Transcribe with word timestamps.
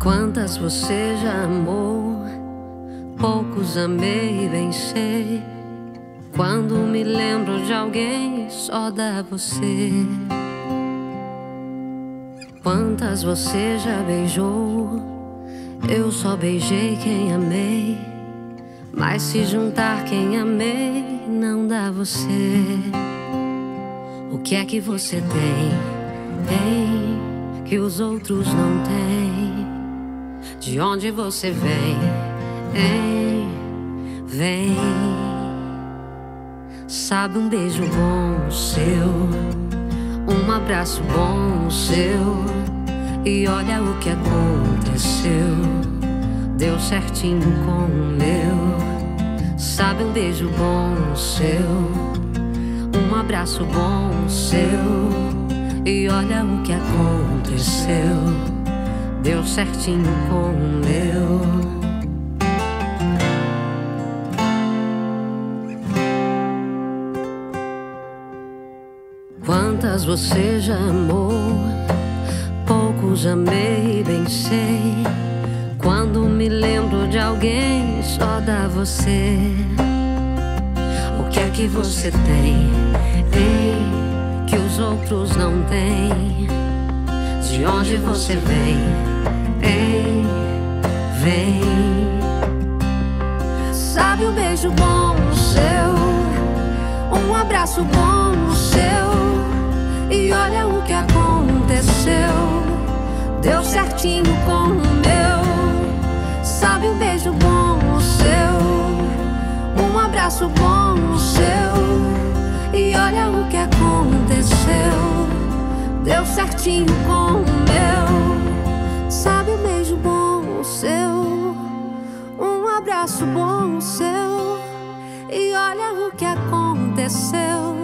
Quantas 0.00 0.56
você 0.56 1.14
já 1.22 1.44
amou? 1.44 2.24
Poucos 3.18 3.76
amei 3.76 4.46
e 4.46 4.48
bem. 4.48 4.70
Quando 6.34 6.74
me 6.76 7.04
lembro 7.04 7.62
de 7.66 7.74
alguém, 7.74 8.48
só 8.48 8.90
dá 8.90 9.20
você. 9.20 9.90
Quantas 12.62 13.22
você 13.22 13.78
já 13.78 14.02
beijou? 14.02 15.02
Eu 15.86 16.10
só 16.10 16.34
beijei 16.34 16.96
quem 17.02 17.34
amei. 17.34 17.98
Mas 18.90 19.20
se 19.20 19.44
juntar 19.44 20.06
quem 20.06 20.38
amei, 20.38 21.04
não 21.28 21.68
dá 21.68 21.90
você. 21.90 22.64
O 24.32 24.38
que 24.38 24.54
é 24.54 24.64
que 24.64 24.80
você 24.80 25.16
tem? 25.16 25.70
Tem 26.48 27.64
que 27.66 27.78
os 27.78 28.00
outros 28.00 28.46
não 28.54 28.82
têm. 28.82 29.59
De 30.60 30.78
onde 30.78 31.10
você 31.10 31.50
vem? 31.50 31.96
Hein? 32.74 33.48
Vem. 34.26 34.76
Sabe 36.86 37.38
um 37.38 37.48
beijo 37.48 37.82
bom 37.84 38.50
seu, 38.50 39.08
um 40.28 40.52
abraço 40.52 41.02
bom 41.04 41.70
seu. 41.70 42.44
E 43.24 43.48
olha 43.48 43.82
o 43.82 43.98
que 44.00 44.10
aconteceu. 44.10 45.56
Deu 46.58 46.78
certinho 46.78 47.40
com 47.64 47.86
o 47.86 48.16
meu. 48.18 49.58
Sabe 49.58 50.04
um 50.04 50.12
beijo 50.12 50.50
bom 50.58 51.16
seu, 51.16 51.90
um 53.00 53.14
abraço 53.14 53.64
bom 53.64 54.28
seu. 54.28 54.60
E 55.86 56.06
olha 56.10 56.44
o 56.44 56.62
que 56.62 56.74
aconteceu. 56.74 58.59
Deu 59.22 59.44
certinho 59.44 60.10
com 60.28 60.50
o 60.50 60.80
meu. 60.84 61.40
Quantas 69.44 70.04
você 70.04 70.58
já 70.60 70.76
amou? 70.76 71.30
Poucos 72.66 73.26
amei, 73.26 74.02
bem 74.06 74.26
sei. 74.26 74.94
Quando 75.78 76.20
me 76.20 76.48
lembro 76.48 77.06
de 77.08 77.18
alguém, 77.18 78.02
só 78.02 78.40
dá 78.40 78.68
você. 78.68 79.36
O 81.18 81.28
que 81.30 81.40
é 81.40 81.50
que 81.50 81.66
você 81.66 82.10
tem? 82.10 82.70
Ei 83.34 84.00
que 84.46 84.56
os 84.56 84.78
outros 84.78 85.36
não 85.36 85.62
têm. 85.64 86.59
De 87.48 87.64
onde 87.64 87.96
você 87.96 88.36
vem? 88.36 88.76
Vem, 89.58 90.26
vem. 91.22 91.60
Sabe 93.72 94.24
um 94.26 94.32
beijo 94.32 94.70
bom 94.70 95.16
seu, 95.34 97.18
um 97.18 97.34
abraço 97.34 97.82
bom 97.82 98.54
seu. 98.54 100.10
E 100.10 100.32
olha 100.32 100.66
o 100.66 100.82
que 100.82 100.92
aconteceu. 100.92 102.10
Deu 103.42 103.62
certinho 103.64 104.24
com 104.44 104.68
o 104.68 104.94
meu. 105.00 105.40
Sabe 106.42 106.88
um 106.88 106.98
beijo 106.98 107.32
bom 107.32 107.78
seu, 108.00 109.82
um 109.82 109.98
abraço 109.98 110.46
bom 110.48 111.18
seu. 111.18 112.78
E 112.78 112.94
olha 112.94 113.30
o 113.30 113.48
que 113.48 113.56
aconteceu. 113.56 115.30
Deu 116.04 116.24
certinho 116.26 116.86
com 117.06 117.39
bom 123.70 123.80
seu. 123.80 124.58
E 125.30 125.52
olha 125.54 126.06
o 126.06 126.10
que 126.10 126.24
aconteceu. 126.24 127.76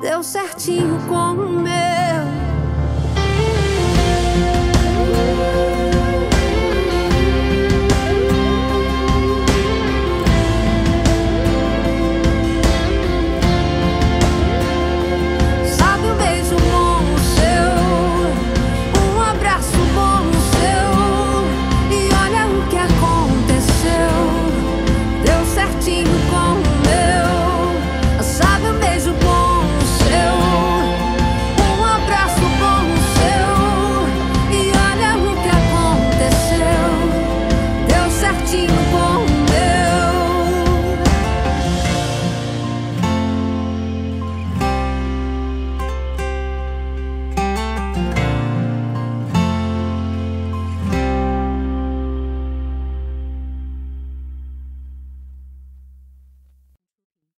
Deu 0.00 0.22
certinho 0.22 0.98
com 1.08 1.34
o 1.34 1.60
meu. 1.60 1.77